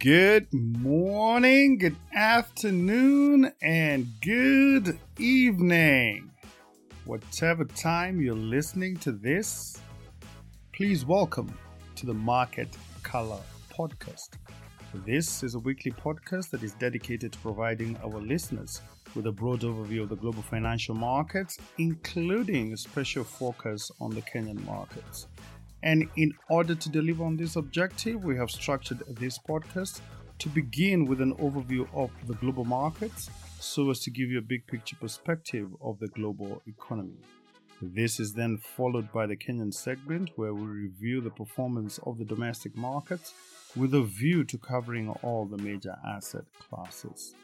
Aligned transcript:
Good 0.00 0.50
morning, 0.50 1.76
good 1.76 1.96
afternoon, 2.14 3.52
and 3.60 4.06
good 4.22 4.98
evening. 5.18 6.30
Whatever 7.04 7.66
time 7.66 8.18
you're 8.18 8.34
listening 8.34 8.96
to 9.00 9.12
this, 9.12 9.78
please 10.72 11.04
welcome 11.04 11.52
to 11.96 12.06
the 12.06 12.14
Market 12.14 12.78
Color 13.02 13.40
Podcast. 13.70 14.30
This 15.04 15.42
is 15.42 15.54
a 15.54 15.58
weekly 15.58 15.92
podcast 15.92 16.48
that 16.48 16.62
is 16.62 16.72
dedicated 16.72 17.34
to 17.34 17.38
providing 17.40 17.98
our 18.02 18.22
listeners 18.22 18.80
with 19.14 19.26
a 19.26 19.32
broad 19.32 19.60
overview 19.60 20.02
of 20.02 20.08
the 20.08 20.16
global 20.16 20.40
financial 20.40 20.94
markets, 20.94 21.58
including 21.76 22.72
a 22.72 22.76
special 22.78 23.22
focus 23.22 23.90
on 24.00 24.12
the 24.12 24.22
Kenyan 24.22 24.64
markets. 24.64 25.26
And 25.82 26.08
in 26.16 26.32
order 26.48 26.74
to 26.74 26.88
deliver 26.88 27.24
on 27.24 27.36
this 27.36 27.56
objective, 27.56 28.22
we 28.22 28.36
have 28.36 28.50
structured 28.50 29.02
this 29.08 29.38
podcast 29.38 30.00
to 30.38 30.48
begin 30.48 31.06
with 31.06 31.20
an 31.20 31.34
overview 31.36 31.86
of 31.94 32.10
the 32.26 32.34
global 32.34 32.64
markets 32.64 33.30
so 33.60 33.90
as 33.90 34.00
to 34.00 34.10
give 34.10 34.30
you 34.30 34.38
a 34.38 34.42
big 34.42 34.66
picture 34.66 34.96
perspective 34.96 35.68
of 35.82 35.98
the 35.98 36.08
global 36.08 36.62
economy. 36.66 37.20
This 37.82 38.20
is 38.20 38.34
then 38.34 38.58
followed 38.58 39.10
by 39.10 39.26
the 39.26 39.36
Kenyan 39.36 39.72
segment 39.72 40.30
where 40.36 40.52
we 40.52 40.66
review 40.66 41.22
the 41.22 41.30
performance 41.30 41.98
of 42.04 42.18
the 42.18 42.26
domestic 42.26 42.76
markets 42.76 43.32
with 43.74 43.94
a 43.94 44.02
view 44.02 44.44
to 44.44 44.58
covering 44.58 45.08
all 45.22 45.46
the 45.46 45.56
major 45.56 45.96
asset 46.06 46.44
classes. 46.58 47.34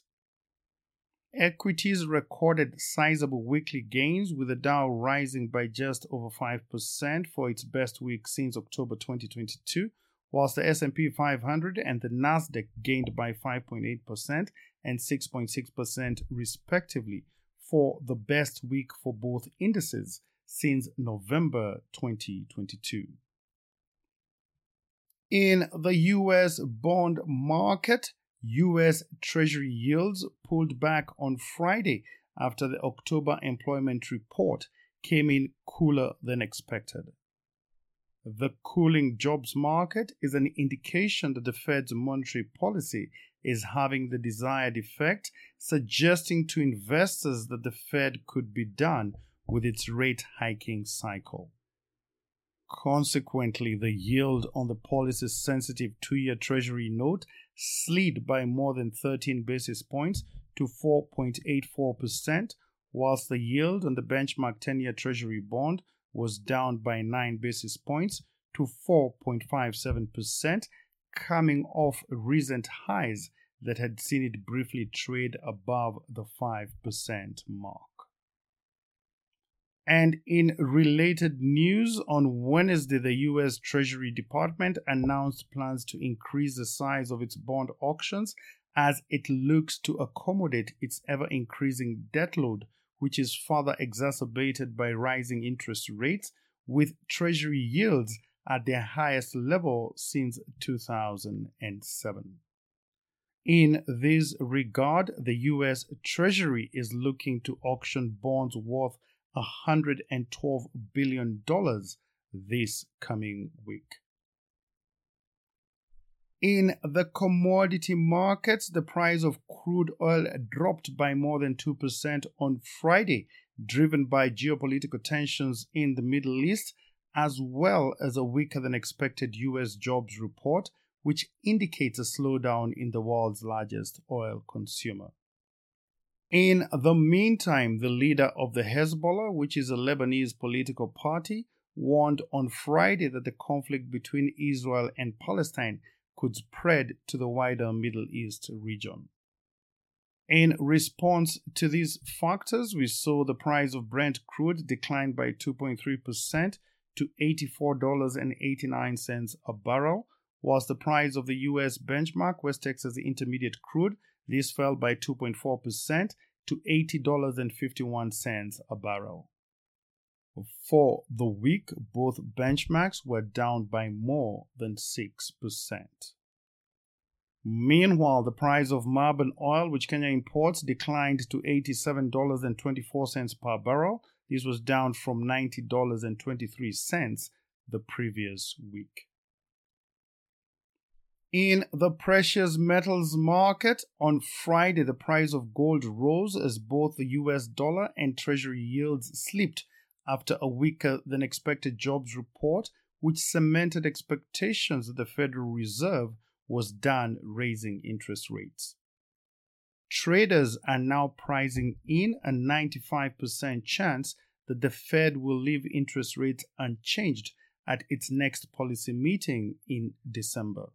Equities 1.34 2.08
recorded 2.08 2.82
sizable 2.82 3.44
weekly 3.44 3.82
gains 3.82 4.34
with 4.34 4.48
the 4.48 4.56
Dow 4.56 4.90
rising 4.90 5.48
by 5.48 5.68
just 5.68 6.08
over 6.10 6.30
5% 6.30 7.28
for 7.28 7.50
its 7.50 7.64
best 7.64 8.02
week 8.02 8.28
since 8.28 8.58
October 8.58 8.96
2022 8.96 9.92
whilst 10.32 10.56
the 10.56 10.68
S&P 10.68 11.10
500 11.10 11.78
and 11.78 12.02
the 12.02 12.10
Nasdaq 12.10 12.68
gained 12.82 13.16
by 13.16 13.32
5.8% 13.34 14.48
and 14.84 15.00
6.6% 15.00 16.22
respectively 16.30 17.26
for 17.62 18.00
the 18.06 18.16
best 18.16 18.62
week 18.68 18.92
for 19.04 19.14
both 19.14 19.48
indices 19.60 20.22
since 20.46 20.90
November 20.98 21.82
2022. 21.94 23.06
In 25.30 25.70
the 25.78 25.96
US 25.96 26.60
bond 26.60 27.20
market, 27.28 28.14
US 28.42 29.04
Treasury 29.22 29.70
yields 29.70 30.26
pulled 30.48 30.80
back 30.80 31.08
on 31.18 31.38
Friday 31.38 32.04
after 32.40 32.68
the 32.68 32.80
October 32.82 33.38
employment 33.42 34.12
report 34.12 34.68
came 35.04 35.30
in 35.30 35.54
cooler 35.66 36.14
than 36.22 36.42
expected. 36.42 37.12
The 38.26 38.52
cooling 38.64 39.18
jobs 39.18 39.56
market 39.56 40.12
is 40.22 40.34
an 40.34 40.54
indication 40.58 41.34
that 41.34 41.46
the 41.46 41.54
Fed's 41.54 41.94
monetary 41.94 42.46
policy 42.60 43.12
is 43.44 43.64
having 43.74 44.10
the 44.10 44.18
desired 44.18 44.78
effect, 44.78 45.32
suggesting 45.58 46.46
to 46.48 46.62
investors 46.62 47.48
that 47.48 47.64
the 47.64 47.72
Fed 47.72 48.26
could 48.28 48.54
be 48.54 48.66
done 48.66 49.16
with 49.48 49.66
its 49.66 49.90
rate 49.90 50.26
hiking 50.40 50.86
cycle. 50.86 51.52
Consequently, 52.70 53.76
the 53.76 53.92
yield 53.92 54.48
on 54.54 54.68
the 54.68 54.76
policy's 54.76 55.36
sensitive 55.36 55.92
two 56.02 56.16
year 56.16 56.36
Treasury 56.36 56.88
note 56.88 57.26
slid 57.56 58.28
by 58.28 58.46
more 58.46 58.74
than 58.74 58.92
13 58.92 59.42
basis 59.44 59.82
points 59.82 60.24
to 60.56 60.68
4.84%, 60.68 62.54
whilst 62.94 63.28
the 63.28 63.40
yield 63.40 63.86
on 63.86 63.96
the 63.96 64.02
benchmark 64.02 64.60
10 64.60 64.82
year 64.82 64.94
Treasury 64.94 65.42
bond 65.42 65.82
was 66.14 66.38
down 66.38 66.78
by 66.78 67.02
9 67.02 67.38
basis 67.38 67.76
points 67.76 68.22
to 68.56 68.68
4.57%, 68.88 70.68
coming 71.16 71.66
off 71.74 72.04
recent 72.10 72.68
highs 72.88 73.32
that 73.62 73.78
had 73.78 74.00
seen 74.00 74.24
it 74.24 74.46
briefly 74.46 74.86
trade 74.86 75.38
above 75.44 76.00
the 76.08 76.26
5% 76.40 76.70
mark. 77.48 77.89
And 79.90 80.22
in 80.28 80.56
related 80.60 81.42
news, 81.42 82.00
on 82.08 82.44
Wednesday, 82.44 83.00
the 83.00 83.16
US 83.16 83.58
Treasury 83.58 84.12
Department 84.12 84.78
announced 84.88 85.52
plans 85.52 85.84
to 85.86 85.98
increase 86.00 86.56
the 86.56 86.66
size 86.66 87.12
of 87.12 87.22
its 87.22 87.36
bond 87.36 87.70
auctions 87.82 88.36
as 88.76 89.02
it 89.10 89.28
looks 89.30 89.78
to 89.80 89.96
accommodate 89.96 90.74
its 90.80 91.02
ever 91.10 91.28
increasing 91.28 92.08
debt 92.14 92.38
load 92.38 92.66
which 93.00 93.18
is 93.18 93.34
further 93.34 93.76
exacerbated 93.80 94.78
by 94.78 94.92
rising 94.92 95.44
interest 95.44 95.90
rates, 95.90 96.32
with 96.68 96.94
Treasury 97.08 97.58
yields 97.58 98.20
at 98.48 98.66
their 98.66 98.82
highest 98.82 99.36
level 99.36 99.94
since 99.96 100.38
2007. 100.60 102.36
In 103.46 103.84
this 103.88 104.36
regard, 104.40 105.12
the 105.18 105.36
US 105.36 105.86
Treasury 106.04 106.70
is 106.74 106.94
looking 106.94 107.42
to 107.42 107.58
auction 107.64 108.18
bonds 108.22 108.56
worth 108.56 108.98
$112 109.36 110.66
billion 110.94 111.44
this 112.34 112.86
coming 113.00 113.52
week. 113.66 113.96
In 116.42 116.76
the 116.84 117.04
commodity 117.04 117.96
markets, 117.96 118.70
the 118.70 118.82
price 118.82 119.24
of 119.24 119.40
crude 119.48 119.92
oil 120.02 120.26
dropped 120.50 120.96
by 120.96 121.14
more 121.14 121.40
than 121.40 121.56
2% 121.56 122.26
on 122.40 122.62
Friday, 122.80 123.28
driven 123.64 124.06
by 124.06 124.30
geopolitical 124.30 125.04
tensions 125.04 125.68
in 125.74 125.96
the 125.96 126.02
Middle 126.02 126.46
East, 126.46 126.74
as 127.14 127.40
well 127.42 127.94
as 128.00 128.16
a 128.16 128.24
weaker 128.24 128.62
than 128.62 128.74
expected 128.74 129.36
US 129.36 129.76
jobs 129.76 130.18
report, 130.18 130.70
which 131.02 131.28
indicates 131.44 132.00
a 132.00 132.04
slowdown 132.04 132.72
in 132.76 132.92
the 132.92 133.02
world's 133.02 133.44
largest 133.44 134.00
oil 134.10 134.44
consumer. 134.50 135.12
In 136.32 136.68
the 136.72 136.94
meantime, 136.94 137.80
the 137.80 137.90
leader 137.90 138.32
of 138.38 138.54
the 138.54 138.62
Hezbollah, 138.62 139.34
which 139.34 139.58
is 139.58 139.72
a 139.72 139.76
Lebanese 139.76 140.38
political 140.38 140.88
party, 140.88 141.48
warned 141.76 142.22
on 142.32 142.50
Friday 142.50 143.08
that 143.08 143.26
the 143.26 143.32
conflict 143.32 143.90
between 143.90 144.36
Israel 144.38 144.92
and 144.96 145.18
Palestine 145.18 145.82
could 146.16 146.36
spread 146.36 146.98
to 147.08 147.18
the 147.18 147.28
wider 147.28 147.74
Middle 147.74 148.06
East 148.12 148.52
region. 148.54 149.10
In 150.28 150.56
response 150.60 151.40
to 151.56 151.68
these 151.68 151.98
factors, 152.06 152.76
we 152.76 152.86
saw 152.86 153.24
the 153.24 153.34
price 153.34 153.74
of 153.74 153.90
Brent 153.90 154.28
crude 154.28 154.68
decline 154.68 155.14
by 155.14 155.32
2.3% 155.32 156.60
to 156.96 157.10
$84.89 157.20 159.36
a 159.48 159.54
barrel, 159.54 160.08
whilst 160.44 160.68
the 160.68 160.76
price 160.76 161.16
of 161.16 161.26
the 161.26 161.38
US 161.38 161.80
benchmark 161.80 162.44
West 162.44 162.62
Texas 162.62 162.98
Intermediate 162.98 163.64
crude 163.64 163.98
this 164.30 164.52
fell 164.52 164.76
by 164.76 164.96
2.4% 164.96 166.12
to 166.48 166.62
$80.51 166.70 168.60
a 168.70 168.76
barrel. 168.76 169.30
For 170.70 171.04
the 171.10 171.26
week, 171.26 171.70
both 171.94 172.20
benchmarks 172.38 173.06
were 173.06 173.22
down 173.22 173.66
by 173.66 173.90
more 173.90 174.46
than 174.58 174.76
6%. 174.76 175.34
Meanwhile, 177.44 178.24
the 178.24 178.32
price 178.32 178.72
of 178.72 178.86
Murban 178.86 179.32
oil, 179.42 179.70
which 179.70 179.88
Kenya 179.88 180.10
imports, 180.10 180.62
declined 180.62 181.30
to 181.30 181.42
$87.24 181.42 183.42
per 183.42 183.58
barrel. 183.58 184.04
This 184.30 184.46
was 184.46 184.60
down 184.60 184.94
from 184.94 185.24
$90.23 185.24 187.30
the 187.68 187.80
previous 187.80 188.56
week. 188.72 189.09
In 191.32 191.66
the 191.72 191.92
precious 191.92 192.58
metals 192.58 193.16
market, 193.16 193.84
on 194.00 194.20
Friday, 194.20 194.82
the 194.82 194.96
price 194.96 195.32
of 195.32 195.54
gold 195.54 195.86
rose 195.86 196.36
as 196.36 196.58
both 196.58 196.96
the 196.96 197.06
US 197.10 197.46
dollar 197.46 197.90
and 197.96 198.18
Treasury 198.18 198.62
yields 198.62 199.12
slipped 199.14 199.66
after 200.08 200.40
a 200.42 200.48
weaker 200.48 201.02
than 201.06 201.22
expected 201.22 201.78
jobs 201.78 202.18
report, 202.18 202.72
which 203.00 203.20
cemented 203.20 203.86
expectations 203.86 204.88
that 204.88 204.98
the 204.98 205.06
Federal 205.06 205.52
Reserve 205.52 206.16
was 206.48 206.72
done 206.72 207.20
raising 207.22 207.82
interest 207.86 208.32
rates. 208.32 208.76
Traders 209.88 210.58
are 210.68 210.80
now 210.80 211.14
pricing 211.16 211.76
in 211.88 212.16
a 212.24 212.32
95% 212.32 213.64
chance 213.66 214.16
that 214.48 214.62
the 214.62 214.72
Fed 214.72 215.18
will 215.18 215.40
leave 215.40 215.68
interest 215.72 216.18
rates 216.18 216.44
unchanged 216.58 217.34
at 217.68 217.84
its 217.88 218.10
next 218.10 218.52
policy 218.52 218.94
meeting 218.94 219.58
in 219.68 219.94
December. 220.10 220.72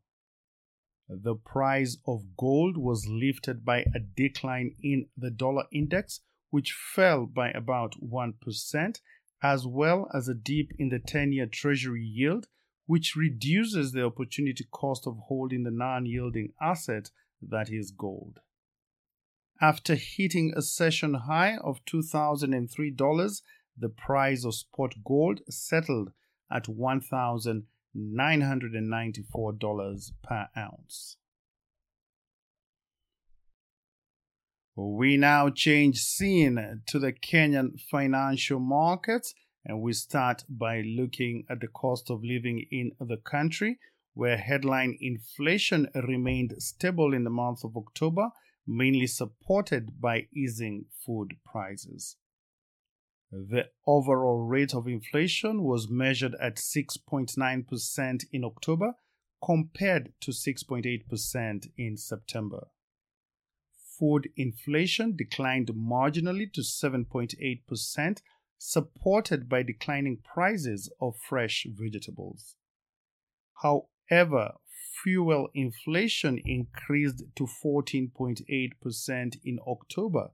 The 1.08 1.36
price 1.36 1.98
of 2.06 2.36
gold 2.36 2.78
was 2.78 3.06
lifted 3.06 3.64
by 3.64 3.84
a 3.94 3.98
decline 3.98 4.74
in 4.82 5.08
the 5.16 5.30
dollar 5.30 5.64
index, 5.70 6.20
which 6.50 6.72
fell 6.72 7.26
by 7.26 7.50
about 7.50 7.94
1%, 8.00 9.00
as 9.42 9.66
well 9.66 10.08
as 10.14 10.28
a 10.28 10.34
dip 10.34 10.72
in 10.78 10.88
the 10.88 10.98
10 10.98 11.32
year 11.32 11.46
Treasury 11.46 12.02
yield, 12.04 12.48
which 12.86 13.16
reduces 13.16 13.92
the 13.92 14.04
opportunity 14.04 14.64
cost 14.70 15.06
of 15.06 15.18
holding 15.18 15.64
the 15.64 15.70
non 15.70 16.06
yielding 16.06 16.54
asset 16.60 17.10
that 17.42 17.70
is 17.70 17.90
gold. 17.90 18.40
After 19.60 19.94
hitting 19.94 20.54
a 20.56 20.62
session 20.62 21.14
high 21.14 21.58
of 21.58 21.84
$2,003, 21.84 23.42
the 23.76 23.88
price 23.88 24.44
of 24.44 24.54
spot 24.54 24.94
gold 25.04 25.40
settled 25.48 26.12
at 26.50 26.68
$1,994 27.96 30.12
per 30.22 30.48
ounce. 30.56 31.16
We 34.76 35.16
now 35.16 35.50
change 35.50 35.98
scene 35.98 36.82
to 36.86 36.98
the 36.98 37.12
Kenyan 37.12 37.80
financial 37.80 38.58
markets 38.58 39.34
and 39.64 39.80
we 39.80 39.92
start 39.92 40.44
by 40.48 40.82
looking 40.82 41.44
at 41.48 41.60
the 41.60 41.68
cost 41.68 42.10
of 42.10 42.22
living 42.22 42.66
in 42.70 42.92
the 43.00 43.16
country, 43.16 43.78
where 44.12 44.36
headline 44.36 44.98
inflation 45.00 45.88
remained 45.94 46.54
stable 46.58 47.14
in 47.14 47.24
the 47.24 47.30
month 47.30 47.64
of 47.64 47.76
October, 47.76 48.28
mainly 48.66 49.06
supported 49.06 50.00
by 50.00 50.26
easing 50.34 50.84
food 51.06 51.36
prices. 51.44 52.16
The 53.34 53.70
overall 53.84 54.46
rate 54.46 54.74
of 54.74 54.86
inflation 54.86 55.64
was 55.64 55.90
measured 55.90 56.36
at 56.40 56.54
6.9% 56.54 58.24
in 58.30 58.44
October 58.44 58.94
compared 59.44 60.12
to 60.20 60.30
6.8% 60.30 61.66
in 61.76 61.96
September. 61.96 62.68
Food 63.98 64.28
inflation 64.36 65.16
declined 65.16 65.66
marginally 65.74 66.52
to 66.52 66.60
7.8%, 66.60 68.22
supported 68.56 69.48
by 69.48 69.64
declining 69.64 70.18
prices 70.18 70.88
of 71.00 71.16
fresh 71.16 71.66
vegetables. 71.68 72.54
However, 73.62 74.52
fuel 75.02 75.48
inflation 75.54 76.40
increased 76.44 77.24
to 77.34 77.48
14.8% 77.64 79.36
in 79.44 79.58
October, 79.66 80.30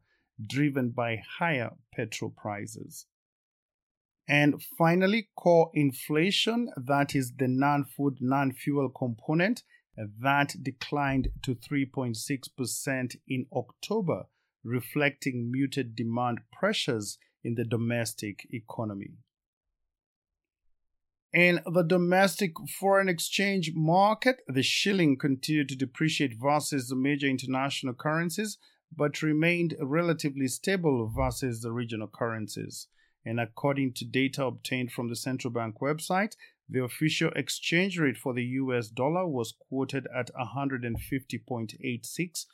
driven 0.46 0.90
by 0.90 1.22
higher 1.38 1.70
petrol 1.94 2.30
prices. 2.30 3.06
And 4.28 4.62
finally, 4.78 5.28
core 5.36 5.70
inflation, 5.74 6.70
that 6.76 7.16
is 7.16 7.32
the 7.36 7.48
non 7.48 7.84
food, 7.84 8.18
non 8.20 8.52
fuel 8.52 8.88
component, 8.88 9.64
that 9.96 10.54
declined 10.62 11.28
to 11.42 11.54
3.6% 11.54 13.16
in 13.26 13.46
October, 13.52 14.26
reflecting 14.62 15.50
muted 15.50 15.96
demand 15.96 16.40
pressures 16.52 17.18
in 17.42 17.54
the 17.56 17.64
domestic 17.64 18.46
economy. 18.52 19.14
In 21.32 21.60
the 21.64 21.82
domestic 21.82 22.52
foreign 22.78 23.08
exchange 23.08 23.72
market, 23.74 24.42
the 24.48 24.62
shilling 24.62 25.16
continued 25.16 25.68
to 25.68 25.76
depreciate 25.76 26.34
versus 26.40 26.88
the 26.88 26.96
major 26.96 27.28
international 27.28 27.94
currencies, 27.94 28.58
but 28.94 29.22
remained 29.22 29.74
relatively 29.80 30.48
stable 30.48 31.10
versus 31.14 31.62
the 31.62 31.72
regional 31.72 32.08
currencies. 32.08 32.88
And 33.24 33.38
according 33.38 33.92
to 33.94 34.04
data 34.04 34.44
obtained 34.44 34.90
from 34.92 35.08
the 35.08 35.16
central 35.16 35.52
bank 35.52 35.76
website, 35.80 36.34
the 36.68 36.82
official 36.82 37.30
exchange 37.34 37.98
rate 37.98 38.16
for 38.16 38.32
the 38.32 38.44
US 38.44 38.88
dollar 38.88 39.26
was 39.26 39.52
quoted 39.52 40.06
at 40.14 40.30
150.86 40.34 42.46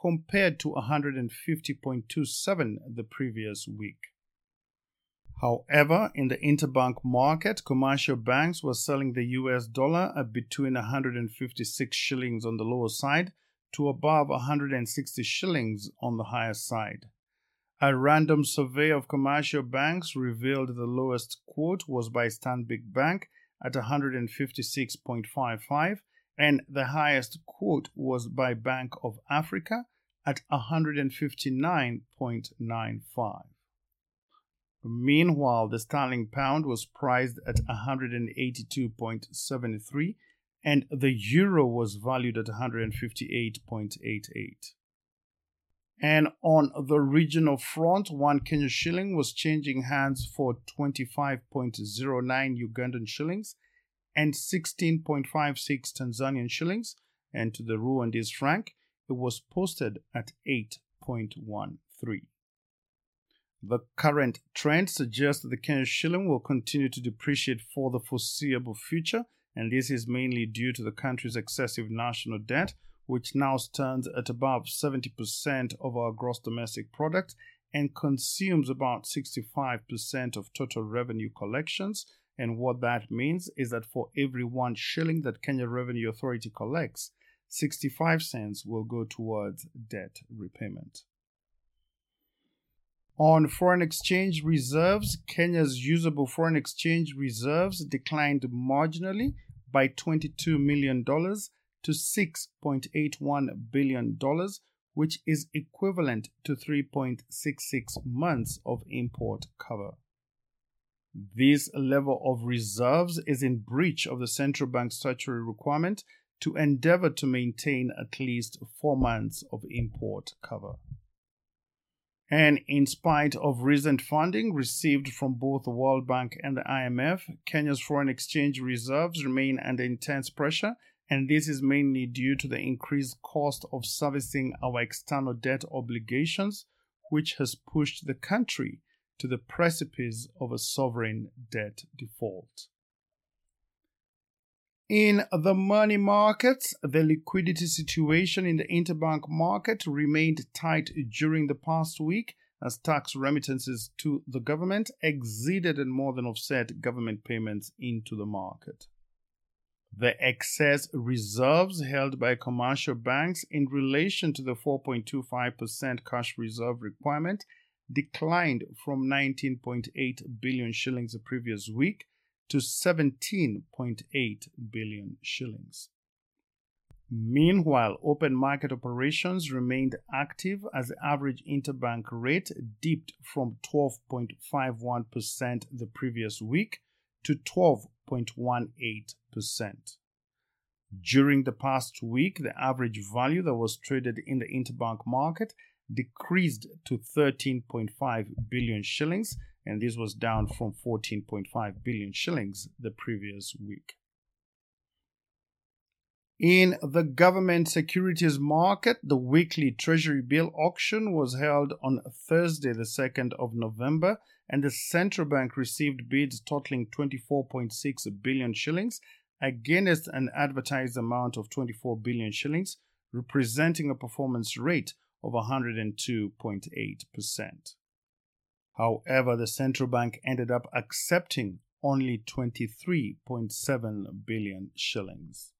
compared 0.00 0.60
to 0.60 0.68
150.27 0.68 2.76
the 2.94 3.04
previous 3.04 3.66
week. 3.66 3.98
However, 5.40 6.12
in 6.14 6.28
the 6.28 6.38
interbank 6.38 7.04
market, 7.04 7.64
commercial 7.64 8.14
banks 8.16 8.62
were 8.62 8.74
selling 8.74 9.14
the 9.14 9.24
US 9.24 9.66
dollar 9.66 10.12
at 10.16 10.32
between 10.32 10.74
156 10.74 11.96
shillings 11.96 12.46
on 12.46 12.56
the 12.56 12.64
lower 12.64 12.88
side 12.88 13.32
to 13.74 13.88
above 13.88 14.28
160 14.28 15.22
shillings 15.22 15.90
on 16.00 16.16
the 16.16 16.24
higher 16.24 16.54
side. 16.54 17.06
A 17.80 17.96
random 17.96 18.44
survey 18.44 18.90
of 18.90 19.06
commercial 19.08 19.62
banks 19.62 20.16
revealed 20.16 20.76
the 20.76 20.86
lowest 20.86 21.40
quote 21.46 21.84
was 21.88 22.08
by 22.08 22.28
Stanbic 22.28 22.92
Bank 22.92 23.28
at 23.62 23.74
156.55 23.74 25.98
and 26.36 26.62
the 26.68 26.86
highest 26.86 27.38
quote 27.46 27.90
was 27.94 28.26
by 28.26 28.54
Bank 28.54 28.94
of 29.02 29.20
Africa 29.30 29.84
at 30.26 30.40
159.95. 30.50 33.42
Meanwhile, 34.82 35.68
the 35.68 35.78
sterling 35.78 36.26
pound 36.28 36.66
was 36.66 36.84
priced 36.84 37.38
at 37.46 37.64
182.73 37.66 40.16
and 40.64 40.86
the 40.90 41.12
euro 41.12 41.66
was 41.66 41.96
valued 41.96 42.38
at 42.38 42.46
158.88. 42.46 44.72
And 46.02 46.28
on 46.42 46.72
the 46.88 47.00
regional 47.00 47.56
front, 47.56 48.10
one 48.10 48.40
Kenyan 48.40 48.68
shilling 48.68 49.16
was 49.16 49.32
changing 49.32 49.82
hands 49.82 50.26
for 50.26 50.56
25.09 50.78 51.40
Ugandan 51.54 53.06
shillings 53.06 53.54
and 54.16 54.34
16.56 54.34 55.92
Tanzanian 55.92 56.50
shillings, 56.50 56.96
and 57.32 57.54
to 57.54 57.62
the 57.62 57.74
Rwandese 57.74 58.32
franc, 58.32 58.74
it 59.08 59.14
was 59.14 59.40
posted 59.40 60.00
at 60.14 60.32
8.13. 60.48 61.78
The 63.62 63.78
current 63.96 64.40
trend 64.54 64.90
suggests 64.90 65.42
that 65.42 65.48
the 65.48 65.56
Kenyan 65.56 65.86
shilling 65.86 66.28
will 66.28 66.40
continue 66.40 66.88
to 66.90 67.00
depreciate 67.00 67.62
for 67.74 67.90
the 67.90 68.00
foreseeable 68.00 68.74
future, 68.74 69.24
and 69.56 69.70
this 69.70 69.90
is 69.90 70.08
mainly 70.08 70.46
due 70.46 70.72
to 70.72 70.82
the 70.82 70.92
country's 70.92 71.36
excessive 71.36 71.90
national 71.90 72.38
debt, 72.38 72.74
which 73.06 73.34
now 73.34 73.56
stands 73.56 74.08
at 74.16 74.28
above 74.28 74.64
70% 74.64 75.74
of 75.80 75.96
our 75.96 76.12
gross 76.12 76.38
domestic 76.38 76.90
product 76.92 77.34
and 77.72 77.94
consumes 77.94 78.70
about 78.70 79.04
65% 79.04 80.36
of 80.36 80.52
total 80.52 80.82
revenue 80.82 81.28
collections. 81.36 82.06
And 82.38 82.58
what 82.58 82.80
that 82.80 83.10
means 83.10 83.50
is 83.56 83.70
that 83.70 83.84
for 83.84 84.08
every 84.16 84.44
one 84.44 84.74
shilling 84.74 85.22
that 85.22 85.42
Kenya 85.42 85.66
Revenue 85.66 86.08
Authority 86.08 86.50
collects, 86.50 87.10
65 87.48 88.22
cents 88.22 88.64
will 88.64 88.84
go 88.84 89.04
towards 89.04 89.66
debt 89.88 90.18
repayment. 90.36 91.02
On 93.18 93.46
foreign 93.46 93.80
exchange 93.80 94.42
reserves, 94.42 95.18
Kenya's 95.28 95.86
usable 95.86 96.26
foreign 96.26 96.56
exchange 96.56 97.14
reserves 97.16 97.84
declined 97.84 98.42
marginally 98.42 99.34
by 99.70 99.86
$22 99.86 100.60
million 100.60 101.04
to 101.04 101.92
$6.81 101.92 103.48
billion, 103.70 104.18
which 104.94 105.20
is 105.26 105.46
equivalent 105.54 106.28
to 106.42 106.56
3.66 106.56 108.04
months 108.04 108.58
of 108.66 108.82
import 108.88 109.46
cover. 109.58 109.92
This 111.14 111.70
level 111.72 112.20
of 112.24 112.44
reserves 112.44 113.20
is 113.28 113.44
in 113.44 113.58
breach 113.58 114.08
of 114.08 114.18
the 114.18 114.26
central 114.26 114.68
bank's 114.68 114.96
statutory 114.96 115.44
requirement 115.44 116.02
to 116.40 116.56
endeavor 116.56 117.10
to 117.10 117.26
maintain 117.26 117.92
at 117.96 118.18
least 118.18 118.58
four 118.80 118.96
months 118.96 119.44
of 119.52 119.62
import 119.70 120.34
cover. 120.42 120.72
And 122.30 122.60
in 122.66 122.86
spite 122.86 123.36
of 123.36 123.62
recent 123.62 124.00
funding 124.00 124.54
received 124.54 125.08
from 125.12 125.34
both 125.34 125.64
the 125.64 125.70
World 125.70 126.06
Bank 126.06 126.38
and 126.42 126.56
the 126.56 126.62
IMF, 126.62 127.22
Kenya's 127.44 127.80
foreign 127.80 128.08
exchange 128.08 128.60
reserves 128.60 129.24
remain 129.24 129.58
under 129.58 129.82
intense 129.82 130.30
pressure, 130.30 130.76
and 131.10 131.28
this 131.28 131.48
is 131.48 131.62
mainly 131.62 132.06
due 132.06 132.34
to 132.36 132.48
the 132.48 132.58
increased 132.58 133.20
cost 133.20 133.66
of 133.72 133.84
servicing 133.84 134.54
our 134.62 134.80
external 134.80 135.34
debt 135.34 135.64
obligations, 135.70 136.64
which 137.10 137.34
has 137.34 137.54
pushed 137.54 138.06
the 138.06 138.14
country 138.14 138.80
to 139.18 139.28
the 139.28 139.38
precipice 139.38 140.26
of 140.40 140.50
a 140.50 140.58
sovereign 140.58 141.30
debt 141.50 141.82
default. 141.96 142.68
In 144.88 145.22
the 145.32 145.54
money 145.54 145.96
markets, 145.96 146.74
the 146.82 147.02
liquidity 147.02 147.64
situation 147.64 148.44
in 148.44 148.58
the 148.58 148.68
interbank 148.68 149.30
market 149.30 149.86
remained 149.86 150.52
tight 150.52 150.90
during 151.08 151.46
the 151.46 151.54
past 151.54 152.00
week 152.00 152.36
as 152.62 152.76
tax 152.76 153.16
remittances 153.16 153.90
to 153.98 154.22
the 154.26 154.40
government 154.40 154.90
exceeded 155.02 155.78
and 155.78 155.90
more 155.90 156.12
than 156.12 156.26
offset 156.26 156.82
government 156.82 157.24
payments 157.24 157.72
into 157.78 158.14
the 158.14 158.26
market. 158.26 158.86
The 159.96 160.22
excess 160.22 160.88
reserves 160.92 161.82
held 161.82 162.18
by 162.18 162.34
commercial 162.34 162.94
banks 162.94 163.44
in 163.50 163.66
relation 163.70 164.34
to 164.34 164.42
the 164.42 164.54
4.25% 164.54 166.04
cash 166.04 166.34
reserve 166.36 166.82
requirement 166.82 167.46
declined 167.90 168.64
from 168.84 169.06
19.8 169.06 170.40
billion 170.40 170.72
shillings 170.72 171.12
the 171.12 171.20
previous 171.20 171.70
week 171.74 172.06
to 172.48 172.58
17.8 172.58 174.48
billion 174.70 175.16
shillings. 175.22 175.88
Meanwhile, 177.10 177.98
open 178.02 178.34
market 178.34 178.72
operations 178.72 179.52
remained 179.52 179.96
active 180.12 180.66
as 180.74 180.88
the 180.88 180.96
average 181.04 181.44
interbank 181.48 182.06
rate 182.10 182.50
dipped 182.80 183.12
from 183.22 183.58
12.51% 183.62 185.66
the 185.70 185.86
previous 185.86 186.42
week 186.42 186.80
to 187.24 187.36
12.18%. 187.36 189.96
During 191.00 191.44
the 191.44 191.52
past 191.52 192.02
week, 192.02 192.38
the 192.38 192.60
average 192.60 193.00
value 193.12 193.42
that 193.42 193.54
was 193.54 193.76
traded 193.76 194.18
in 194.26 194.38
the 194.38 194.46
interbank 194.46 195.06
market 195.06 195.54
decreased 195.92 196.66
to 196.86 196.98
13.5 196.98 198.26
billion 198.48 198.82
shillings 198.82 199.36
and 199.66 199.80
this 199.80 199.96
was 199.96 200.14
down 200.14 200.46
from 200.46 200.74
14.5 200.84 201.82
billion 201.82 202.12
shillings 202.12 202.68
the 202.78 202.90
previous 202.90 203.56
week. 203.66 203.94
In 206.40 206.76
the 206.82 207.04
government 207.04 207.68
securities 207.68 208.40
market, 208.40 208.96
the 209.02 209.16
weekly 209.16 209.70
Treasury 209.70 210.20
bill 210.20 210.52
auction 210.56 211.12
was 211.12 211.38
held 211.38 211.72
on 211.82 212.02
Thursday, 212.28 212.72
the 212.72 212.82
2nd 212.82 213.32
of 213.38 213.54
November, 213.54 214.18
and 214.48 214.64
the 214.64 214.70
central 214.70 215.28
bank 215.28 215.56
received 215.56 216.08
bids 216.08 216.40
totaling 216.40 216.88
24.6 216.88 218.20
billion 218.20 218.52
shillings 218.52 219.00
against 219.40 220.08
an 220.08 220.28
advertised 220.36 220.96
amount 220.96 221.36
of 221.36 221.48
24 221.50 221.96
billion 221.98 222.32
shillings, 222.32 222.78
representing 223.12 223.88
a 223.88 223.94
performance 223.94 224.58
rate 224.58 224.94
of 225.22 225.32
102.8%. 225.32 227.74
However, 228.76 229.36
the 229.36 229.46
central 229.46 229.88
bank 229.88 230.20
ended 230.24 230.50
up 230.50 230.68
accepting 230.72 231.60
only 231.82 232.18
23.7 232.18 234.26
billion 234.26 234.70
shillings. 234.74 235.52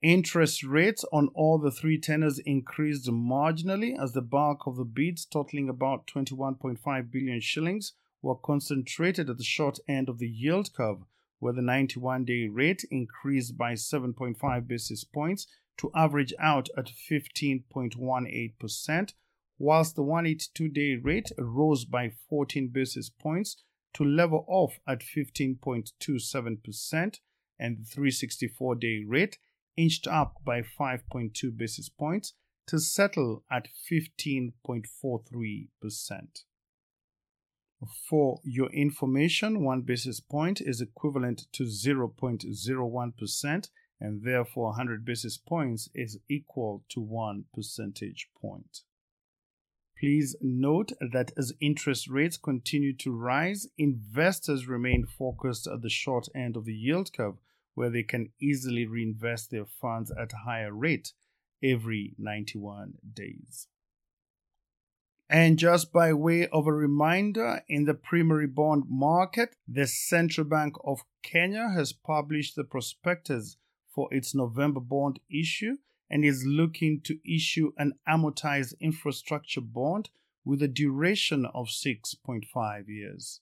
Interest 0.00 0.62
rates 0.62 1.04
on 1.12 1.28
all 1.28 1.58
the 1.58 1.70
three 1.70 1.98
tenors 1.98 2.38
increased 2.40 3.06
marginally 3.06 3.96
as 3.98 4.12
the 4.12 4.22
bulk 4.22 4.66
of 4.66 4.76
the 4.76 4.84
bids, 4.84 5.24
totaling 5.24 5.68
about 5.68 6.06
21.5 6.06 7.10
billion 7.10 7.40
shillings, 7.40 7.92
were 8.20 8.34
concentrated 8.34 9.30
at 9.30 9.38
the 9.38 9.44
short 9.44 9.78
end 9.88 10.08
of 10.08 10.18
the 10.18 10.28
yield 10.28 10.74
curve, 10.74 11.04
where 11.38 11.52
the 11.52 11.62
91 11.62 12.24
day 12.24 12.48
rate 12.48 12.84
increased 12.90 13.58
by 13.58 13.72
7.5 13.72 14.66
basis 14.66 15.04
points 15.04 15.46
to 15.78 15.90
average 15.94 16.34
out 16.38 16.68
at 16.76 16.86
15.18%, 16.86 19.12
whilst 19.58 19.96
the 19.96 20.02
182 20.02 20.68
day 20.68 20.96
rate 20.96 21.32
rose 21.38 21.84
by 21.84 22.12
14 22.28 22.68
basis 22.68 23.10
points 23.10 23.56
to 23.94 24.04
level 24.04 24.44
off 24.48 24.78
at 24.86 25.00
15.27%, 25.00 27.18
and 27.58 27.78
the 27.78 27.84
364 27.84 28.74
day 28.74 29.02
rate 29.06 29.38
inched 29.76 30.06
up 30.06 30.36
by 30.44 30.62
5.2 30.62 31.56
basis 31.56 31.88
points 31.88 32.34
to 32.66 32.78
settle 32.78 33.42
at 33.50 33.68
15.43%. 33.90 36.44
For 38.08 38.40
your 38.44 38.72
information, 38.72 39.62
one 39.62 39.82
basis 39.82 40.20
point 40.20 40.60
is 40.60 40.80
equivalent 40.80 41.46
to 41.52 41.64
0.01%, 41.64 43.68
and 44.00 44.22
therefore 44.22 44.68
100 44.68 45.04
basis 45.04 45.36
points 45.36 45.90
is 45.94 46.18
equal 46.28 46.84
to 46.90 47.00
1 47.00 47.44
percentage 47.52 48.30
point. 48.40 48.84
Please 50.04 50.36
note 50.42 50.92
that 51.00 51.32
as 51.34 51.54
interest 51.62 52.08
rates 52.08 52.36
continue 52.36 52.92
to 52.94 53.10
rise, 53.10 53.68
investors 53.78 54.66
remain 54.66 55.06
focused 55.06 55.66
at 55.66 55.80
the 55.80 55.88
short 55.88 56.28
end 56.34 56.58
of 56.58 56.66
the 56.66 56.74
yield 56.74 57.10
curve, 57.10 57.36
where 57.74 57.88
they 57.88 58.02
can 58.02 58.28
easily 58.38 58.84
reinvest 58.84 59.50
their 59.50 59.64
funds 59.64 60.12
at 60.20 60.34
a 60.34 60.44
higher 60.44 60.74
rate 60.74 61.14
every 61.62 62.12
91 62.18 62.98
days. 63.14 63.68
And 65.30 65.58
just 65.58 65.90
by 65.90 66.12
way 66.12 66.48
of 66.48 66.66
a 66.66 66.72
reminder, 66.74 67.62
in 67.66 67.86
the 67.86 67.94
primary 67.94 68.46
bond 68.46 68.84
market, 68.90 69.56
the 69.66 69.86
Central 69.86 70.46
Bank 70.46 70.76
of 70.84 71.00
Kenya 71.22 71.70
has 71.74 71.94
published 71.94 72.56
the 72.56 72.64
prospectus 72.64 73.56
for 73.88 74.12
its 74.12 74.34
November 74.34 74.80
bond 74.80 75.20
issue 75.30 75.78
and 76.10 76.24
is 76.24 76.44
looking 76.46 77.00
to 77.04 77.18
issue 77.28 77.72
an 77.78 77.94
amortized 78.08 78.74
infrastructure 78.80 79.60
bond 79.60 80.10
with 80.44 80.62
a 80.62 80.68
duration 80.68 81.46
of 81.54 81.68
6.5 81.68 82.88
years. 82.88 83.40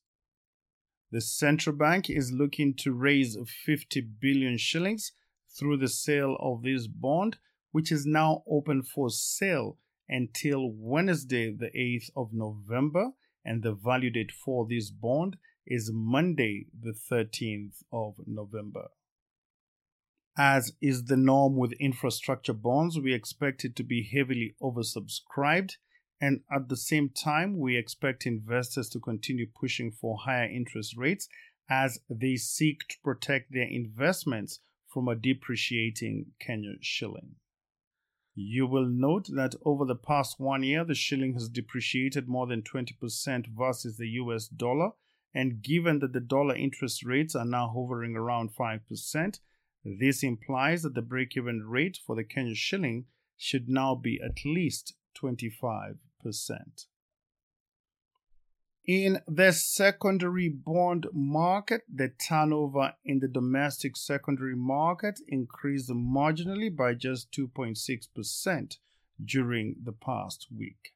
The 1.10 1.20
central 1.20 1.76
bank 1.76 2.08
is 2.08 2.32
looking 2.32 2.74
to 2.78 2.92
raise 2.92 3.36
50 3.66 4.00
billion 4.20 4.56
shillings 4.56 5.12
through 5.50 5.76
the 5.76 5.88
sale 5.88 6.36
of 6.40 6.62
this 6.62 6.86
bond, 6.86 7.36
which 7.70 7.92
is 7.92 8.06
now 8.06 8.42
open 8.48 8.82
for 8.82 9.10
sale 9.10 9.78
until 10.08 10.70
Wednesday, 10.70 11.50
the 11.50 11.70
8th 11.76 12.10
of 12.16 12.32
November, 12.32 13.10
and 13.44 13.62
the 13.62 13.72
value 13.72 14.10
date 14.10 14.32
for 14.32 14.66
this 14.66 14.90
bond 14.90 15.36
is 15.66 15.90
Monday, 15.92 16.66
the 16.78 16.92
13th 16.92 17.82
of 17.92 18.14
November. 18.26 18.88
As 20.36 20.72
is 20.80 21.04
the 21.04 21.16
norm 21.16 21.56
with 21.56 21.72
infrastructure 21.72 22.54
bonds, 22.54 22.98
we 22.98 23.12
expect 23.12 23.64
it 23.64 23.76
to 23.76 23.82
be 23.82 24.02
heavily 24.02 24.54
oversubscribed, 24.62 25.76
and 26.20 26.40
at 26.50 26.68
the 26.68 26.76
same 26.76 27.10
time, 27.10 27.58
we 27.58 27.76
expect 27.76 28.26
investors 28.26 28.88
to 28.90 29.00
continue 29.00 29.46
pushing 29.46 29.90
for 29.90 30.18
higher 30.18 30.48
interest 30.48 30.96
rates 30.96 31.28
as 31.68 31.98
they 32.08 32.36
seek 32.36 32.88
to 32.88 32.96
protect 33.04 33.52
their 33.52 33.68
investments 33.68 34.60
from 34.88 35.08
a 35.08 35.14
depreciating 35.14 36.26
Kenyan 36.40 36.78
shilling. 36.80 37.36
You 38.34 38.66
will 38.66 38.86
note 38.86 39.28
that 39.34 39.54
over 39.64 39.84
the 39.84 39.94
past 39.94 40.40
one 40.40 40.62
year, 40.62 40.84
the 40.84 40.94
shilling 40.94 41.34
has 41.34 41.48
depreciated 41.48 42.28
more 42.28 42.46
than 42.46 42.62
20% 42.62 43.46
versus 43.48 43.98
the 43.98 44.08
US 44.08 44.48
dollar. 44.48 44.92
And 45.34 45.62
given 45.62 45.98
that 46.00 46.12
the 46.12 46.20
dollar 46.20 46.54
interest 46.54 47.04
rates 47.04 47.34
are 47.34 47.44
now 47.44 47.70
hovering 47.74 48.16
around 48.16 48.54
5%, 48.54 49.40
this 49.84 50.22
implies 50.22 50.82
that 50.82 50.94
the 50.94 51.02
break 51.02 51.36
even 51.36 51.62
rate 51.66 51.98
for 52.04 52.14
the 52.14 52.24
Kenyan 52.24 52.56
shilling 52.56 53.06
should 53.36 53.68
now 53.68 53.94
be 53.94 54.20
at 54.24 54.44
least 54.44 54.94
25%. 55.20 55.96
In 58.84 59.20
the 59.28 59.52
secondary 59.52 60.48
bond 60.48 61.06
market, 61.12 61.82
the 61.92 62.08
turnover 62.08 62.94
in 63.04 63.20
the 63.20 63.28
domestic 63.28 63.96
secondary 63.96 64.56
market 64.56 65.20
increased 65.28 65.90
marginally 65.90 66.74
by 66.74 66.94
just 66.94 67.30
2.6% 67.32 68.76
during 69.24 69.76
the 69.84 69.92
past 69.92 70.48
week. 70.56 70.94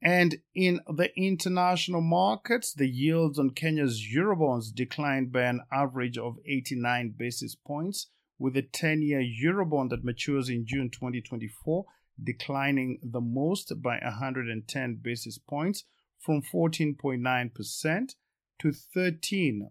And 0.00 0.38
in 0.54 0.80
the 0.86 1.10
international 1.16 2.00
markets, 2.00 2.72
the 2.72 2.88
yields 2.88 3.38
on 3.38 3.50
Kenya's 3.50 4.00
Eurobonds 4.14 4.72
declined 4.72 5.32
by 5.32 5.42
an 5.42 5.62
average 5.72 6.16
of 6.16 6.38
89 6.46 7.14
basis 7.18 7.56
points, 7.56 8.06
with 8.38 8.54
the 8.54 8.62
10 8.62 9.02
year 9.02 9.20
Eurobond 9.20 9.90
that 9.90 10.04
matures 10.04 10.48
in 10.48 10.64
June 10.66 10.88
2024 10.90 11.84
declining 12.22 13.00
the 13.02 13.20
most 13.20 13.82
by 13.82 13.98
110 14.02 15.00
basis 15.02 15.38
points 15.38 15.84
from 16.18 16.42
14.9% 16.42 18.14
to 18.60 18.68
13.8%. 18.68 19.68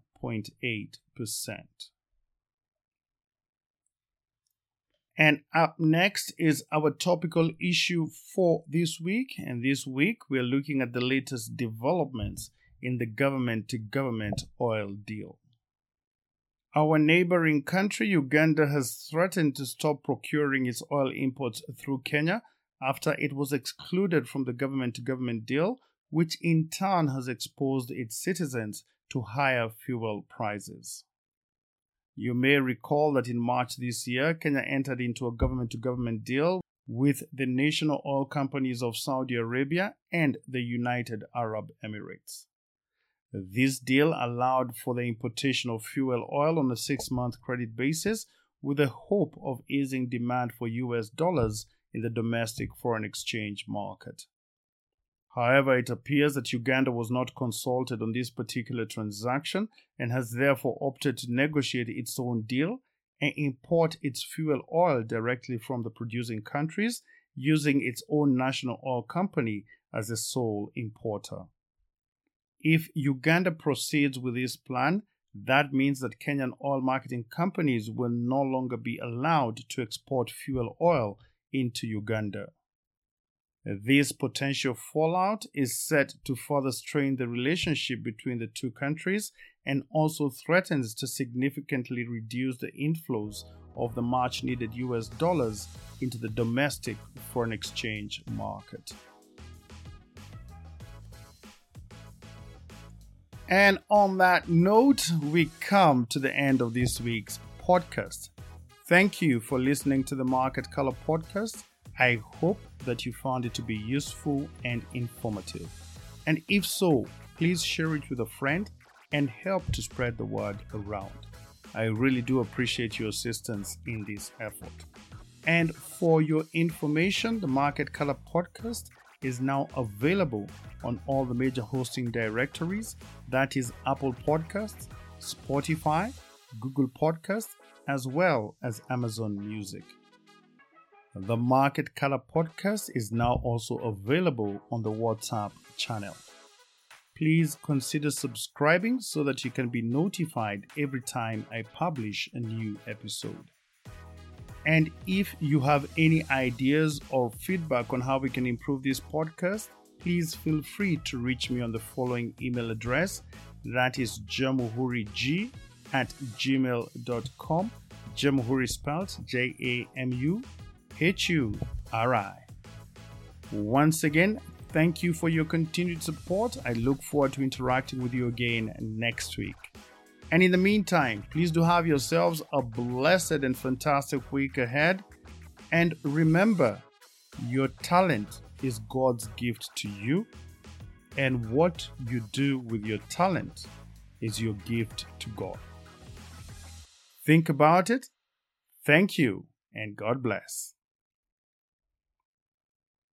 And 5.18 5.42
up 5.54 5.80
next 5.80 6.34
is 6.38 6.64
our 6.72 6.92
topical 6.92 7.52
issue 7.60 8.08
for 8.36 8.64
this 8.68 9.00
week. 9.02 9.34
And 9.38 9.64
this 9.64 9.88
week, 9.88 10.30
we're 10.30 10.44
looking 10.44 10.82
at 10.82 10.94
the 10.94 11.02
latest 11.02 11.58
developments 11.58 12.52
in 12.82 13.00
the 13.00 13.08
government 13.08 13.68
to 13.70 13.80
government 13.80 14.44
oil 14.62 14.94
deal. 14.94 15.40
Our 16.76 17.00
neighboring 17.00 17.64
country, 17.64 18.08
Uganda, 18.08 18.68
has 18.68 19.08
threatened 19.10 19.56
to 19.56 19.66
stop 19.66 20.04
procuring 20.04 20.68
its 20.68 20.84
oil 20.92 21.12
imports 21.12 21.64
through 21.76 22.04
Kenya 22.06 22.44
after 22.80 23.16
it 23.18 23.34
was 23.34 23.52
excluded 23.52 24.30
from 24.30 24.44
the 24.44 24.54
government 24.54 24.94
to 24.96 25.02
government 25.02 25.48
deal 25.48 25.80
which 26.10 26.38
in 26.42 26.70
turn 26.70 27.10
has 27.10 27.28
exposed 27.28 27.92
its 27.92 28.22
citizens 28.22 28.84
to 29.10 29.22
higher 29.22 29.70
fuel 29.70 30.26
prices. 30.30 31.04
You 32.20 32.34
may 32.34 32.56
recall 32.56 33.14
that 33.14 33.28
in 33.28 33.40
March 33.40 33.78
this 33.78 34.08
year, 34.08 34.34
Kenya 34.34 34.62
entered 34.62 35.00
into 35.00 35.28
a 35.28 35.32
government 35.32 35.70
to 35.72 35.78
government 35.78 36.24
deal 36.24 36.62
with 36.88 37.22
the 37.32 37.46
national 37.46 38.02
oil 38.08 38.26
companies 38.26 38.82
of 38.82 38.98
Saudi 38.98 39.36
Arabia 39.36 39.94
and 40.12 40.40
the 40.48 40.64
United 40.64 41.24
Arab 41.36 41.68
Emirates. 41.86 42.48
This 43.32 43.78
deal 43.78 44.16
allowed 44.20 44.76
for 44.76 44.96
the 44.96 45.02
importation 45.02 45.70
of 45.70 45.84
fuel 45.84 46.28
oil 46.34 46.58
on 46.58 46.72
a 46.72 46.76
six 46.76 47.12
month 47.12 47.40
credit 47.40 47.76
basis 47.76 48.26
with 48.64 48.78
the 48.78 48.88
hope 48.88 49.36
of 49.44 49.62
easing 49.70 50.10
demand 50.10 50.54
for 50.58 50.68
US 50.68 51.10
dollars 51.10 51.68
in 51.94 52.02
the 52.02 52.10
domestic 52.10 52.70
foreign 52.82 53.06
exchange 53.06 53.66
market. 53.68 54.24
However, 55.36 55.78
it 55.78 55.90
appears 55.90 56.34
that 56.34 56.52
Uganda 56.52 56.92
was 56.92 57.12
not 57.12 57.36
consulted 57.36 58.02
on 58.02 58.12
this 58.12 58.30
particular 58.30 58.86
transaction 58.86 59.70
and 60.00 60.12
has 60.12 60.32
therefore 60.32 60.78
opted 60.82 61.18
to 61.20 61.28
negotiate 61.34 61.90
its 61.90 62.20
own 62.20 62.42
deal 62.42 62.82
and 63.22 63.34
import 63.36 63.98
its 64.02 64.24
fuel 64.24 64.62
oil 64.74 65.04
directly 65.04 65.58
from 65.58 65.84
the 65.84 65.90
producing 65.90 66.42
countries 66.42 67.04
using 67.36 67.82
its 67.84 68.02
own 68.10 68.36
national 68.36 68.82
oil 68.86 69.04
company 69.04 69.66
as 69.94 70.08
the 70.08 70.18
sole 70.18 70.72
importer. 70.76 71.44
If 72.60 72.90
Uganda 72.96 73.52
proceeds 73.52 74.18
with 74.18 74.34
this 74.34 74.56
plan, 74.56 75.04
that 75.36 75.72
means 75.72 76.00
that 76.00 76.20
Kenyan 76.20 76.54
oil 76.64 76.82
marketing 76.82 77.26
companies 77.30 77.92
will 77.92 78.10
no 78.10 78.42
longer 78.42 78.78
be 78.78 78.98
allowed 78.98 79.58
to 79.70 79.82
export 79.82 80.32
fuel 80.32 80.76
oil 80.82 81.20
into 81.54 81.86
Uganda. 81.86 82.48
This 83.70 84.14
potential 84.14 84.74
fallout 84.74 85.46
is 85.54 85.78
set 85.78 86.14
to 86.24 86.38
further 86.38 86.72
strain 86.72 87.18
the 87.18 87.28
relationship 87.28 88.02
between 88.02 88.40
the 88.40 88.48
two 88.48 88.72
countries 88.72 89.34
and 89.66 89.84
also 89.92 90.30
threatens 90.30 90.94
to 90.94 91.06
significantly 91.06 92.08
reduce 92.08 92.60
the 92.60 92.72
inflows 92.72 93.44
of 93.76 93.94
the 93.94 94.02
much 94.02 94.42
needed 94.42 94.74
US 94.76 95.10
dollars 95.10 95.68
into 96.00 96.18
the 96.18 96.30
domestic 96.30 96.96
foreign 97.34 97.52
exchange 97.52 98.24
market. 98.32 98.94
And 103.50 103.80
on 103.90 104.18
that 104.20 104.48
note, 104.48 105.12
we 105.24 105.50
come 105.60 106.06
to 106.12 106.20
the 106.20 106.34
end 106.34 106.62
of 106.62 106.74
this 106.74 107.02
week's 107.02 107.42
podcast. 107.62 108.30
Thank 108.88 109.22
you 109.22 109.42
for 109.42 109.60
listening 109.60 110.06
to 110.06 110.16
the 110.16 110.24
Market 110.24 110.72
Color 110.72 110.94
podcast. 111.06 111.66
I 112.00 112.22
hope 112.40 112.60
that 112.86 113.06
you 113.06 113.14
found 113.14 113.46
it 113.46 113.54
to 113.56 113.62
be 113.62 113.76
useful 113.76 114.48
and 114.64 114.86
informative. 114.94 115.70
And 116.26 116.42
if 116.48 116.66
so, 116.66 117.06
please 117.38 117.64
share 117.64 117.96
it 117.96 118.10
with 118.10 118.20
a 118.20 118.26
friend 118.26 118.70
and 119.12 119.30
help 119.30 119.72
to 119.72 119.82
spread 119.82 120.18
the 120.18 120.26
word 120.26 120.58
around. 120.74 121.12
I 121.74 121.84
really 121.84 122.22
do 122.22 122.40
appreciate 122.40 123.00
your 123.00 123.10
assistance 123.10 123.78
in 123.88 124.04
this 124.06 124.32
effort. 124.40 124.86
And 125.46 125.74
for 125.76 126.22
your 126.22 126.44
information, 126.54 127.40
the 127.40 127.48
Market 127.48 127.94
Color 127.94 128.18
podcast 128.34 128.90
is 129.24 129.40
now 129.40 129.68
available 129.76 130.48
on 130.84 131.00
all 131.08 131.26
the 131.26 131.34
major 131.34 131.62
hosting 131.62 132.12
directories 132.12 132.96
that 133.30 133.58
is 133.58 133.72
Apple 133.86 134.14
Podcasts, 134.14 134.88
Spotify, 135.20 136.14
Google 136.60 136.88
Podcasts, 136.88 137.56
as 137.88 138.08
well 138.08 138.56
as 138.62 138.82
Amazon 138.90 139.36
Music. 139.48 139.84
The 141.20 141.36
Market 141.38 141.96
Color 141.96 142.20
podcast 142.34 142.92
is 142.94 143.12
now 143.12 143.42
also 143.44 143.78
available 143.78 144.62
on 144.72 144.84
the 144.84 144.92
WhatsApp 144.92 145.52
channel. 145.76 146.16
Please 147.18 147.58
consider 147.64 148.12
subscribing 148.12 149.00
so 149.00 149.24
that 149.24 149.44
you 149.44 149.50
can 149.50 149.70
be 149.70 149.82
notified 149.82 150.68
every 150.78 151.02
time 151.02 151.46
I 151.52 151.64
publish 151.74 152.30
a 152.34 152.40
new 152.40 152.78
episode. 152.86 153.50
And 154.68 154.92
if 155.08 155.36
you 155.40 155.60
have 155.62 155.90
any 155.98 156.24
ideas 156.30 157.02
or 157.10 157.32
feedback 157.32 157.94
on 157.94 158.02
how 158.02 158.20
we 158.20 158.30
can 158.30 158.46
improve 158.46 158.84
this 158.84 159.00
podcast, 159.00 159.70
please 160.00 160.36
feel 160.36 160.62
free 160.62 160.98
to 161.06 161.18
reach 161.18 161.50
me 161.50 161.62
on 161.62 161.72
the 161.72 161.80
following 161.80 162.34
email 162.40 162.70
address 162.70 163.24
that 163.66 163.98
is 163.98 164.20
jamuhurig 164.20 165.52
at 165.94 166.10
gmail.com. 166.38 167.72
Jamuhuri 168.16 168.70
spelled 168.70 169.16
J 169.26 169.56
A 169.62 170.00
M 170.00 170.12
U 170.14 170.44
H 171.00 171.30
U 171.30 171.58
R 171.94 172.16
I. 172.16 172.36
Once 173.52 174.04
again, 174.04 174.40
thank 174.70 175.02
you 175.02 175.14
for 175.14 175.30
your 175.30 175.46
continued 175.46 176.04
support. 176.04 176.58
I 176.66 176.74
look 176.74 177.02
forward 177.02 177.34
to 177.34 177.44
interacting 177.44 178.02
with 178.02 178.14
you 178.14 178.28
again 178.28 178.74
next 178.80 179.38
week. 179.38 179.56
And 180.32 180.44
in 180.44 180.52
the 180.52 180.58
meantime, 180.58 181.24
please 181.32 181.52
do 181.52 181.64
have 181.64 181.88
yourselves 181.88 182.42
a 182.52 182.62
blessed 182.62 183.44
and 183.44 183.58
fantastic 183.58 184.32
week 184.32 184.58
ahead. 184.58 185.04
And 185.72 185.96
remember, 186.04 186.82
your 187.48 187.70
talent 187.82 188.42
is 188.62 188.80
God's 188.90 189.28
gift 189.38 189.70
to 189.76 189.90
you, 189.90 190.26
and 191.18 191.50
what 191.50 191.88
you 192.10 192.22
do 192.32 192.60
with 192.60 192.86
your 192.86 193.00
talent 193.10 193.68
is 194.20 194.42
your 194.42 194.54
gift 194.66 195.06
to 195.20 195.30
God. 195.30 195.58
Think 197.26 197.50
about 197.50 197.90
it. 197.90 198.08
Thank 198.86 199.18
you, 199.18 199.46
and 199.74 199.96
God 199.96 200.24
bless. 200.24 200.74